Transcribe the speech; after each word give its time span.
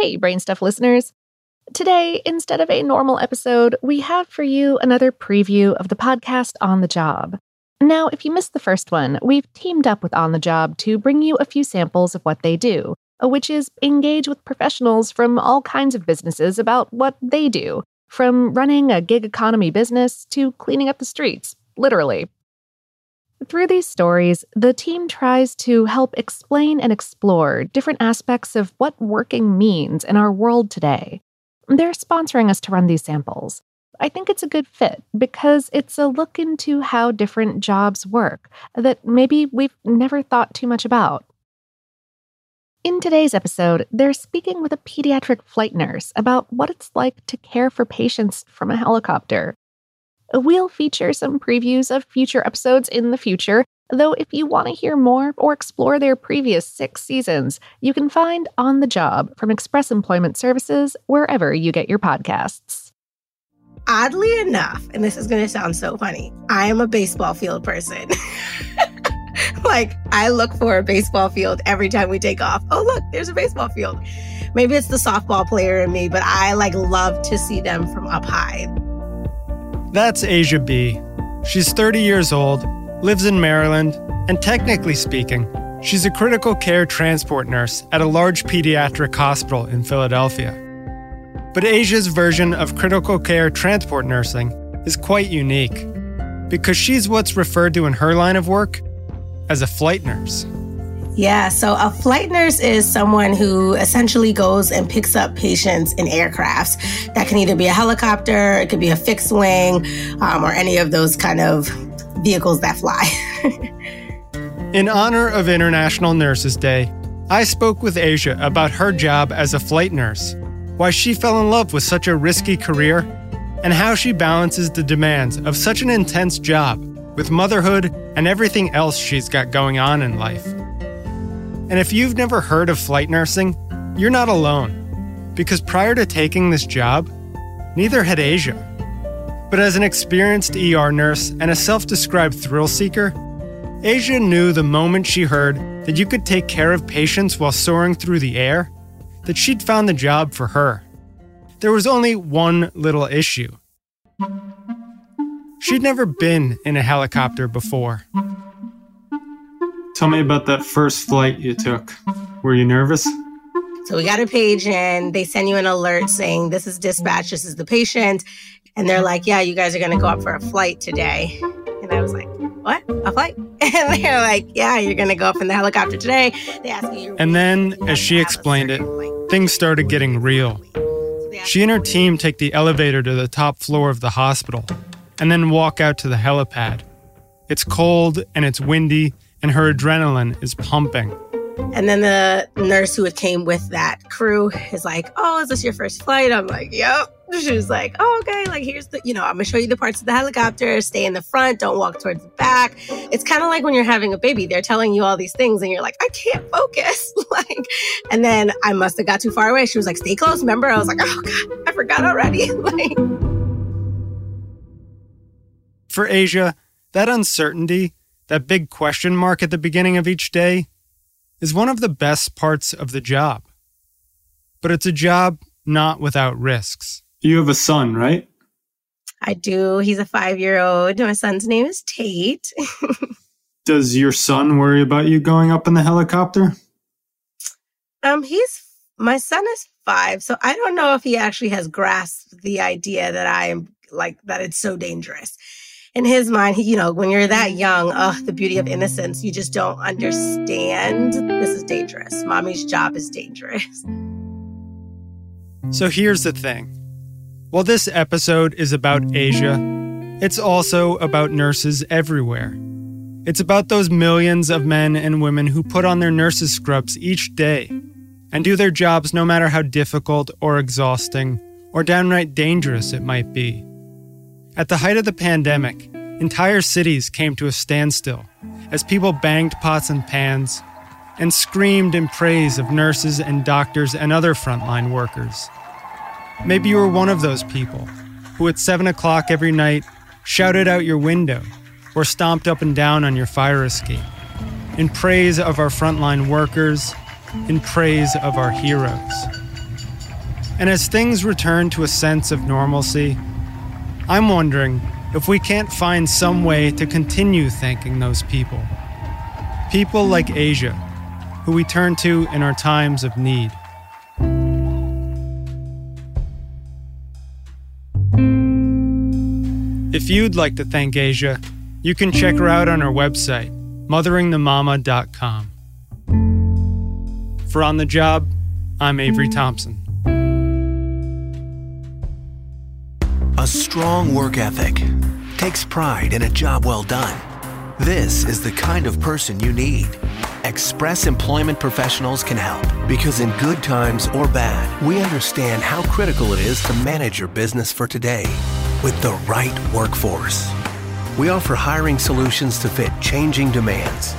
Hey, 0.00 0.16
Brainstuff 0.16 0.62
listeners. 0.62 1.12
Today, 1.74 2.22
instead 2.24 2.62
of 2.62 2.70
a 2.70 2.82
normal 2.82 3.18
episode, 3.18 3.76
we 3.82 4.00
have 4.00 4.26
for 4.28 4.42
you 4.42 4.78
another 4.78 5.12
preview 5.12 5.74
of 5.74 5.88
the 5.88 5.94
podcast 5.94 6.54
On 6.62 6.80
the 6.80 6.88
Job. 6.88 7.38
Now, 7.82 8.08
if 8.08 8.24
you 8.24 8.32
missed 8.32 8.54
the 8.54 8.60
first 8.60 8.92
one, 8.92 9.18
we've 9.20 9.52
teamed 9.52 9.86
up 9.86 10.02
with 10.02 10.14
On 10.14 10.32
the 10.32 10.38
Job 10.38 10.78
to 10.78 10.96
bring 10.96 11.20
you 11.20 11.36
a 11.36 11.44
few 11.44 11.62
samples 11.62 12.14
of 12.14 12.22
what 12.22 12.40
they 12.40 12.56
do, 12.56 12.94
uh, 13.22 13.28
which 13.28 13.50
is 13.50 13.70
engage 13.82 14.26
with 14.26 14.42
professionals 14.46 15.12
from 15.12 15.38
all 15.38 15.60
kinds 15.60 15.94
of 15.94 16.06
businesses 16.06 16.58
about 16.58 16.90
what 16.94 17.18
they 17.20 17.50
do, 17.50 17.82
from 18.08 18.54
running 18.54 18.90
a 18.90 19.02
gig 19.02 19.26
economy 19.26 19.70
business 19.70 20.24
to 20.30 20.52
cleaning 20.52 20.88
up 20.88 20.96
the 20.96 21.04
streets, 21.04 21.56
literally. 21.76 22.26
Through 23.48 23.68
these 23.68 23.88
stories, 23.88 24.44
the 24.54 24.74
team 24.74 25.08
tries 25.08 25.54
to 25.56 25.86
help 25.86 26.16
explain 26.18 26.78
and 26.78 26.92
explore 26.92 27.64
different 27.64 28.02
aspects 28.02 28.54
of 28.54 28.74
what 28.76 29.00
working 29.00 29.56
means 29.56 30.04
in 30.04 30.16
our 30.16 30.30
world 30.30 30.70
today. 30.70 31.22
They're 31.66 31.92
sponsoring 31.92 32.50
us 32.50 32.60
to 32.62 32.72
run 32.72 32.86
these 32.86 33.02
samples. 33.02 33.62
I 33.98 34.10
think 34.10 34.28
it's 34.28 34.42
a 34.42 34.48
good 34.48 34.66
fit 34.66 35.02
because 35.16 35.70
it's 35.72 35.98
a 35.98 36.06
look 36.06 36.38
into 36.38 36.80
how 36.82 37.12
different 37.12 37.60
jobs 37.60 38.06
work 38.06 38.50
that 38.74 39.06
maybe 39.06 39.46
we've 39.46 39.76
never 39.84 40.22
thought 40.22 40.52
too 40.52 40.66
much 40.66 40.84
about. 40.84 41.24
In 42.84 43.00
today's 43.00 43.34
episode, 43.34 43.86
they're 43.90 44.12
speaking 44.12 44.62
with 44.62 44.72
a 44.72 44.78
pediatric 44.78 45.42
flight 45.44 45.74
nurse 45.74 46.12
about 46.16 46.50
what 46.52 46.70
it's 46.70 46.90
like 46.94 47.24
to 47.26 47.36
care 47.38 47.70
for 47.70 47.84
patients 47.84 48.44
from 48.48 48.70
a 48.70 48.76
helicopter. 48.76 49.54
We'll 50.32 50.68
feature 50.68 51.12
some 51.12 51.40
previews 51.40 51.94
of 51.94 52.04
future 52.04 52.42
episodes 52.46 52.88
in 52.88 53.10
the 53.10 53.18
future, 53.18 53.64
though 53.90 54.12
if 54.12 54.32
you 54.32 54.46
want 54.46 54.68
to 54.68 54.72
hear 54.72 54.96
more 54.96 55.34
or 55.36 55.52
explore 55.52 55.98
their 55.98 56.14
previous 56.14 56.64
six 56.66 57.02
seasons, 57.02 57.58
you 57.80 57.92
can 57.92 58.08
find 58.08 58.48
On 58.56 58.78
the 58.78 58.86
Job 58.86 59.36
from 59.36 59.50
Express 59.50 59.90
Employment 59.90 60.36
Services 60.36 60.96
wherever 61.06 61.52
you 61.52 61.72
get 61.72 61.88
your 61.88 61.98
podcasts. 61.98 62.92
Oddly 63.88 64.38
enough, 64.38 64.86
and 64.94 65.02
this 65.02 65.16
is 65.16 65.26
going 65.26 65.42
to 65.42 65.48
sound 65.48 65.74
so 65.74 65.96
funny, 65.96 66.32
I 66.48 66.66
am 66.66 66.80
a 66.80 66.86
baseball 66.86 67.34
field 67.34 67.64
person. 67.64 68.08
like, 69.64 69.94
I 70.12 70.28
look 70.28 70.52
for 70.54 70.78
a 70.78 70.82
baseball 70.84 71.28
field 71.28 71.60
every 71.66 71.88
time 71.88 72.08
we 72.08 72.20
take 72.20 72.40
off. 72.40 72.62
Oh, 72.70 72.84
look, 72.84 73.02
there's 73.10 73.28
a 73.28 73.34
baseball 73.34 73.68
field. 73.70 73.98
Maybe 74.54 74.76
it's 74.76 74.88
the 74.88 74.96
softball 74.96 75.44
player 75.44 75.80
in 75.80 75.90
me, 75.90 76.08
but 76.08 76.22
I 76.24 76.52
like 76.52 76.74
love 76.74 77.20
to 77.22 77.36
see 77.36 77.60
them 77.60 77.92
from 77.92 78.06
up 78.06 78.24
high. 78.24 78.68
That's 79.92 80.22
Aysia 80.22 80.64
B. 80.64 81.00
She's 81.44 81.72
30 81.72 82.00
years 82.00 82.32
old, 82.32 82.64
lives 83.02 83.24
in 83.24 83.40
Maryland, 83.40 83.94
and 84.28 84.40
technically 84.40 84.94
speaking, 84.94 85.48
she's 85.82 86.04
a 86.04 86.12
critical 86.12 86.54
care 86.54 86.86
transport 86.86 87.48
nurse 87.48 87.84
at 87.90 88.00
a 88.00 88.06
large 88.06 88.44
pediatric 88.44 89.12
hospital 89.12 89.66
in 89.66 89.82
Philadelphia. 89.82 90.52
But 91.54 91.64
Aysia's 91.64 92.06
version 92.06 92.54
of 92.54 92.76
critical 92.76 93.18
care 93.18 93.50
transport 93.50 94.06
nursing 94.06 94.52
is 94.86 94.96
quite 94.96 95.26
unique 95.26 95.86
because 96.48 96.76
she's 96.76 97.08
what's 97.08 97.36
referred 97.36 97.74
to 97.74 97.86
in 97.86 97.92
her 97.94 98.14
line 98.14 98.36
of 98.36 98.46
work 98.46 98.80
as 99.48 99.60
a 99.60 99.66
flight 99.66 100.04
nurse. 100.04 100.44
Yeah, 101.16 101.48
so 101.48 101.76
a 101.78 101.90
flight 101.90 102.30
nurse 102.30 102.60
is 102.60 102.90
someone 102.90 103.32
who 103.34 103.74
essentially 103.74 104.32
goes 104.32 104.70
and 104.70 104.88
picks 104.88 105.16
up 105.16 105.34
patients 105.34 105.92
in 105.94 106.06
aircrafts. 106.06 106.76
That 107.14 107.26
can 107.26 107.38
either 107.38 107.56
be 107.56 107.66
a 107.66 107.72
helicopter, 107.72 108.58
it 108.60 108.70
could 108.70 108.80
be 108.80 108.90
a 108.90 108.96
fixed 108.96 109.32
wing, 109.32 109.84
um, 110.20 110.44
or 110.44 110.52
any 110.52 110.78
of 110.78 110.92
those 110.92 111.16
kind 111.16 111.40
of 111.40 111.68
vehicles 112.22 112.60
that 112.60 112.76
fly. 112.76 113.04
in 114.72 114.88
honor 114.88 115.28
of 115.28 115.48
International 115.48 116.14
Nurses 116.14 116.56
Day, 116.56 116.92
I 117.28 117.44
spoke 117.44 117.82
with 117.82 117.96
Aysia 117.96 118.42
about 118.44 118.70
her 118.70 118.92
job 118.92 119.32
as 119.32 119.52
a 119.52 119.60
flight 119.60 119.92
nurse, 119.92 120.36
why 120.76 120.90
she 120.90 121.12
fell 121.12 121.40
in 121.40 121.50
love 121.50 121.72
with 121.72 121.82
such 121.82 122.06
a 122.06 122.16
risky 122.16 122.56
career, 122.56 123.00
and 123.62 123.72
how 123.72 123.94
she 123.94 124.12
balances 124.12 124.70
the 124.70 124.82
demands 124.82 125.36
of 125.38 125.56
such 125.56 125.82
an 125.82 125.90
intense 125.90 126.38
job 126.38 126.82
with 127.16 127.30
motherhood 127.30 127.94
and 128.16 128.26
everything 128.26 128.70
else 128.74 128.96
she's 128.96 129.28
got 129.28 129.50
going 129.50 129.78
on 129.78 130.02
in 130.02 130.18
life. 130.18 130.46
And 131.70 131.78
if 131.78 131.92
you've 131.92 132.16
never 132.16 132.40
heard 132.40 132.68
of 132.68 132.80
flight 132.80 133.08
nursing, 133.08 133.56
you're 133.96 134.10
not 134.10 134.28
alone. 134.28 135.32
Because 135.34 135.60
prior 135.60 135.94
to 135.94 136.04
taking 136.04 136.50
this 136.50 136.66
job, 136.66 137.08
neither 137.76 138.02
had 138.02 138.18
Aysia. 138.18 138.58
But 139.50 139.60
as 139.60 139.76
an 139.76 139.84
experienced 139.84 140.56
ER 140.56 140.90
nurse 140.90 141.30
and 141.30 141.48
a 141.48 141.54
self 141.54 141.86
described 141.86 142.34
thrill 142.34 142.66
seeker, 142.66 143.12
Aysia 143.84 144.20
knew 144.20 144.52
the 144.52 144.64
moment 144.64 145.06
she 145.06 145.22
heard 145.22 145.56
that 145.86 145.96
you 145.96 146.06
could 146.06 146.26
take 146.26 146.48
care 146.48 146.72
of 146.72 146.88
patients 146.88 147.38
while 147.38 147.52
soaring 147.52 147.94
through 147.94 148.18
the 148.18 148.36
air, 148.36 148.68
that 149.26 149.36
she'd 149.36 149.62
found 149.62 149.88
the 149.88 149.94
job 149.94 150.34
for 150.34 150.48
her. 150.48 150.82
There 151.60 151.72
was 151.72 151.86
only 151.86 152.16
one 152.16 152.72
little 152.74 153.04
issue. 153.04 153.56
She'd 155.60 155.82
never 155.82 156.04
been 156.04 156.58
in 156.64 156.76
a 156.76 156.82
helicopter 156.82 157.46
before. 157.46 158.06
Tell 160.00 160.08
me 160.08 160.20
about 160.20 160.46
that 160.46 160.64
first 160.64 161.06
flight 161.06 161.40
you 161.40 161.54
took. 161.54 161.92
Were 162.42 162.54
you 162.54 162.64
nervous? 162.64 163.04
So 163.84 163.98
we 163.98 164.02
got 164.02 164.18
a 164.18 164.26
page 164.26 164.66
in, 164.66 165.12
they 165.12 165.24
send 165.24 165.50
you 165.50 165.56
an 165.56 165.66
alert 165.66 166.08
saying, 166.08 166.48
This 166.48 166.66
is 166.66 166.78
dispatch, 166.78 167.28
this 167.28 167.44
is 167.44 167.56
the 167.56 167.66
patient. 167.66 168.24
And 168.76 168.88
they're 168.88 169.02
like, 169.02 169.26
Yeah, 169.26 169.42
you 169.42 169.54
guys 169.54 169.76
are 169.76 169.78
going 169.78 169.90
to 169.90 169.98
go 169.98 170.06
up 170.06 170.22
for 170.22 170.34
a 170.34 170.40
flight 170.40 170.80
today. 170.80 171.38
And 171.82 171.92
I 171.92 172.00
was 172.00 172.14
like, 172.14 172.26
What? 172.62 172.82
A 172.88 173.12
flight? 173.12 173.36
And 173.60 174.02
they're 174.02 174.22
like, 174.22 174.46
Yeah, 174.54 174.78
you're 174.78 174.94
going 174.94 175.10
to 175.10 175.14
go 175.14 175.26
up 175.26 175.36
in 175.38 175.48
the 175.48 175.54
helicopter 175.54 175.98
today. 175.98 176.32
They 176.62 176.70
ask 176.70 176.90
you. 176.94 177.14
And 177.18 177.34
then, 177.34 177.76
as 177.86 177.98
she 177.98 178.18
explained 178.20 178.70
it, 178.70 178.80
things 179.28 179.52
started 179.52 179.90
getting 179.90 180.22
real. 180.22 180.62
She 181.44 181.60
and 181.60 181.70
her 181.70 181.78
team 181.78 182.16
take 182.16 182.38
the 182.38 182.54
elevator 182.54 183.02
to 183.02 183.14
the 183.14 183.28
top 183.28 183.58
floor 183.58 183.90
of 183.90 184.00
the 184.00 184.08
hospital 184.08 184.64
and 185.18 185.30
then 185.30 185.50
walk 185.50 185.78
out 185.78 185.98
to 185.98 186.08
the 186.08 186.16
helipad. 186.16 186.80
It's 187.50 187.64
cold 187.64 188.24
and 188.34 188.46
it's 188.46 188.62
windy 188.62 189.12
and 189.42 189.50
her 189.50 189.72
adrenaline 189.72 190.40
is 190.42 190.54
pumping. 190.54 191.16
And 191.72 191.88
then 191.88 192.00
the 192.00 192.48
nurse 192.56 192.96
who 192.96 193.08
came 193.10 193.44
with 193.44 193.68
that 193.68 193.98
crew 194.10 194.50
is 194.72 194.84
like, 194.84 195.10
Oh, 195.16 195.40
is 195.40 195.48
this 195.48 195.62
your 195.62 195.72
first 195.72 196.02
flight? 196.02 196.32
I'm 196.32 196.46
like, 196.46 196.72
Yep. 196.72 197.16
She 197.40 197.52
was 197.52 197.70
like, 197.70 197.94
Oh, 198.00 198.22
okay. 198.22 198.44
Like, 198.46 198.64
here's 198.64 198.88
the, 198.88 199.00
you 199.04 199.14
know, 199.14 199.22
I'm 199.22 199.34
gonna 199.34 199.44
show 199.44 199.58
you 199.58 199.68
the 199.68 199.76
parts 199.76 200.00
of 200.00 200.06
the 200.06 200.12
helicopter. 200.12 200.80
Stay 200.80 201.04
in 201.04 201.12
the 201.12 201.22
front. 201.22 201.60
Don't 201.60 201.78
walk 201.78 202.00
towards 202.00 202.22
the 202.22 202.28
back. 202.30 202.74
It's 202.88 203.22
kind 203.22 203.42
of 203.42 203.48
like 203.48 203.62
when 203.62 203.74
you're 203.74 203.84
having 203.84 204.12
a 204.12 204.18
baby. 204.18 204.46
They're 204.46 204.62
telling 204.62 204.94
you 204.94 205.04
all 205.04 205.16
these 205.16 205.32
things 205.32 205.62
and 205.62 205.70
you're 205.70 205.82
like, 205.82 205.96
I 206.00 206.08
can't 206.08 206.50
focus. 206.50 207.14
like, 207.30 207.66
and 208.10 208.24
then 208.24 208.50
I 208.64 208.72
must 208.72 208.96
have 208.98 209.06
got 209.06 209.20
too 209.20 209.30
far 209.30 209.50
away. 209.50 209.66
She 209.66 209.78
was 209.78 209.86
like, 209.86 209.96
Stay 209.98 210.16
close. 210.16 210.40
Remember? 210.40 210.68
I 210.68 210.78
was 210.78 210.88
like, 210.88 210.98
Oh, 211.00 211.22
God, 211.22 211.68
I 211.68 211.72
forgot 211.72 212.04
already. 212.04 212.50
like, 212.52 212.96
for 215.88 216.08
Aysia, 216.08 216.54
that 216.92 217.08
uncertainty 217.08 217.94
that 218.30 218.46
big 218.46 218.70
question 218.70 219.16
mark 219.16 219.42
at 219.42 219.50
the 219.50 219.58
beginning 219.58 219.96
of 219.96 220.08
each 220.08 220.30
day, 220.30 220.68
is 221.40 221.52
one 221.52 221.68
of 221.68 221.80
the 221.80 221.88
best 221.88 222.36
parts 222.36 222.72
of 222.72 222.92
the 222.92 223.00
job. 223.00 223.42
But 224.62 224.70
it's 224.70 224.86
a 224.86 224.92
job 224.92 225.40
not 225.66 226.00
without 226.00 226.38
risks. 226.38 227.02
You 227.20 227.38
have 227.38 227.48
a 227.48 227.54
son, 227.54 227.94
right? 227.94 228.28
I 229.20 229.34
do. 229.34 229.78
He's 229.78 229.98
a 229.98 230.06
five 230.06 230.38
year 230.38 230.58
old. 230.58 230.98
My 231.00 231.12
son's 231.12 231.46
name 231.46 231.66
is 231.66 231.82
Tate. 231.82 232.52
Does 233.66 233.96
your 233.96 234.12
son 234.12 234.58
worry 234.58 234.80
about 234.80 235.06
you 235.06 235.20
going 235.20 235.50
up 235.50 235.66
in 235.66 235.74
the 235.74 235.82
helicopter? 235.82 236.52
Um, 238.02 238.22
he's 238.22 238.64
my 238.96 239.18
son 239.18 239.44
is 239.52 239.68
five, 239.84 240.22
so 240.22 240.36
I 240.40 240.54
don't 240.54 240.76
know 240.76 240.94
if 240.94 241.02
he 241.02 241.16
actually 241.16 241.50
has 241.50 241.68
grasped 241.68 242.42
the 242.42 242.60
idea 242.60 243.10
that 243.10 243.26
I 243.26 243.46
am 243.46 243.74
like 243.90 244.22
that 244.22 244.40
it's 244.40 244.56
so 244.56 244.76
dangerous 244.76 245.36
in 245.94 246.04
his 246.04 246.30
mind, 246.30 246.56
he, 246.56 246.62
you 246.62 246.76
know, 246.76 246.92
when 246.92 247.10
you're 247.10 247.26
that 247.26 247.50
mm-hmm. 247.50 247.58
young, 247.58 247.92
oh, 247.94 248.18
the 248.24 248.32
beauty 248.32 248.58
of 248.58 248.68
innocence, 248.68 249.24
you 249.24 249.32
just 249.32 249.52
don't 249.52 249.78
understand 249.80 251.12
this 251.12 251.50
is 251.50 251.64
dangerous. 251.64 252.24
Mommy's 252.24 252.64
job 252.64 252.96
is 252.96 253.10
dangerous. 253.10 253.84
So 255.72 255.88
here's 255.88 256.24
the 256.24 256.32
thing. 256.32 256.66
While 257.50 257.62
this 257.62 257.86
episode 257.86 258.54
is 258.54 258.72
about 258.72 259.02
Aysia, 259.02 260.20
it's 260.20 260.36
also 260.36 260.96
about 260.96 261.30
nurses 261.30 261.84
everywhere. 261.90 262.58
It's 263.24 263.38
about 263.38 263.68
those 263.68 263.88
millions 263.88 264.50
of 264.50 264.66
men 264.66 264.96
and 264.96 265.22
women 265.22 265.46
who 265.46 265.62
put 265.62 265.84
on 265.84 266.00
their 266.00 266.10
nurses' 266.10 266.52
scrubs 266.52 266.98
each 266.98 267.36
day 267.36 267.70
and 268.32 268.42
do 268.42 268.56
their 268.56 268.72
jobs 268.72 269.14
no 269.14 269.24
matter 269.24 269.48
how 269.48 269.62
difficult 269.62 270.32
or 270.40 270.58
exhausting 270.58 271.38
or 271.72 271.84
downright 271.84 272.34
dangerous 272.34 272.92
it 272.92 273.02
might 273.02 273.32
be. 273.32 273.64
At 274.60 274.68
the 274.68 274.76
height 274.76 274.98
of 274.98 275.06
the 275.06 275.12
pandemic, 275.14 275.88
entire 276.20 276.60
cities 276.60 277.08
came 277.08 277.34
to 277.36 277.46
a 277.46 277.50
standstill 277.50 278.26
as 278.70 278.84
people 278.84 279.14
banged 279.14 279.52
pots 279.62 279.88
and 279.88 280.06
pans 280.06 280.62
and 281.18 281.32
screamed 281.32 281.94
in 281.94 282.08
praise 282.08 282.58
of 282.58 282.70
nurses 282.70 283.20
and 283.20 283.42
doctors 283.42 283.94
and 283.94 284.12
other 284.12 284.34
frontline 284.34 284.90
workers. 284.90 285.48
Maybe 286.44 286.68
you 286.68 286.76
were 286.76 286.88
one 286.88 287.08
of 287.08 287.22
those 287.22 287.42
people 287.44 287.86
who, 288.36 288.48
at 288.48 288.58
7 288.58 288.86
o'clock 288.86 289.30
every 289.30 289.50
night, 289.50 289.86
shouted 290.24 290.68
out 290.68 290.84
your 290.84 290.98
window 290.98 291.40
or 291.94 292.04
stomped 292.04 292.46
up 292.46 292.60
and 292.60 292.76
down 292.76 293.02
on 293.02 293.16
your 293.16 293.24
fire 293.24 293.64
escape 293.64 294.04
in 294.76 294.90
praise 294.90 295.40
of 295.40 295.58
our 295.58 295.70
frontline 295.70 296.28
workers, 296.28 296.92
in 297.48 297.60
praise 297.60 298.14
of 298.22 298.36
our 298.36 298.50
heroes. 298.50 299.12
And 300.58 300.68
as 300.68 300.86
things 300.86 301.24
return 301.24 301.70
to 301.70 301.82
a 301.82 301.88
sense 301.88 302.30
of 302.30 302.42
normalcy, 302.42 303.16
I'm 304.10 304.28
wondering 304.28 304.82
if 305.14 305.28
we 305.28 305.38
can't 305.38 305.72
find 305.72 306.10
some 306.10 306.42
way 306.42 306.72
to 306.72 306.84
continue 306.84 307.48
thanking 307.48 308.00
those 308.00 308.24
people. 308.24 308.60
People 309.70 310.04
like 310.04 310.26
Aysia, 310.26 310.72
who 311.44 311.52
we 311.52 311.62
turn 311.62 311.94
to 311.96 312.26
in 312.32 312.42
our 312.42 312.52
times 312.52 313.04
of 313.04 313.16
need. 313.16 313.52
If 319.94 320.10
you'd 320.10 320.34
like 320.34 320.56
to 320.56 320.64
thank 320.64 320.96
Aysia, 320.96 321.40
you 321.82 321.94
can 321.94 322.10
check 322.10 322.34
her 322.34 322.48
out 322.48 322.68
on 322.68 322.80
her 322.80 322.90
website, 322.90 323.52
motheringthemama.com. 323.86 325.50
For 327.48 327.62
On 327.62 327.76
the 327.76 327.86
Job, 327.86 328.28
I'm 328.80 328.98
Avery 328.98 329.28
Thompson. 329.28 329.89
Strong 333.70 334.12
work 334.12 334.36
ethic 334.36 334.82
takes 335.36 335.64
pride 335.64 336.12
in 336.12 336.22
a 336.22 336.28
job 336.28 336.66
well 336.66 336.82
done. 336.82 337.16
This 337.78 338.24
is 338.24 338.42
the 338.42 338.50
kind 338.50 338.84
of 338.84 338.98
person 338.98 339.38
you 339.38 339.52
need. 339.52 339.86
Express 340.42 341.06
Employment 341.06 341.60
Professionals 341.60 342.24
can 342.24 342.36
help 342.36 342.66
because, 342.88 343.20
in 343.20 343.30
good 343.38 343.62
times 343.62 344.08
or 344.08 344.26
bad, 344.26 344.66
we 344.84 345.00
understand 345.00 345.62
how 345.62 345.84
critical 345.84 346.32
it 346.32 346.40
is 346.40 346.60
to 346.64 346.72
manage 346.82 347.20
your 347.20 347.28
business 347.28 347.70
for 347.70 347.86
today 347.86 348.24
with 348.82 349.00
the 349.02 349.12
right 349.28 349.56
workforce. 349.72 350.50
We 351.16 351.28
offer 351.28 351.54
hiring 351.54 352.00
solutions 352.00 352.58
to 352.62 352.68
fit 352.68 352.90
changing 353.00 353.52
demands. 353.52 354.14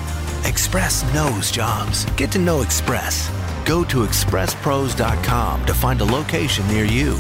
Express 0.48 1.04
knows 1.14 1.52
jobs. 1.52 2.06
Get 2.16 2.32
to 2.32 2.40
know 2.40 2.62
Express. 2.62 3.30
Go 3.66 3.84
to 3.84 4.06
expresspros.com 4.06 5.66
to 5.66 5.74
find 5.74 6.00
a 6.00 6.06
location 6.06 6.66
near 6.70 6.86
you. 6.86 7.20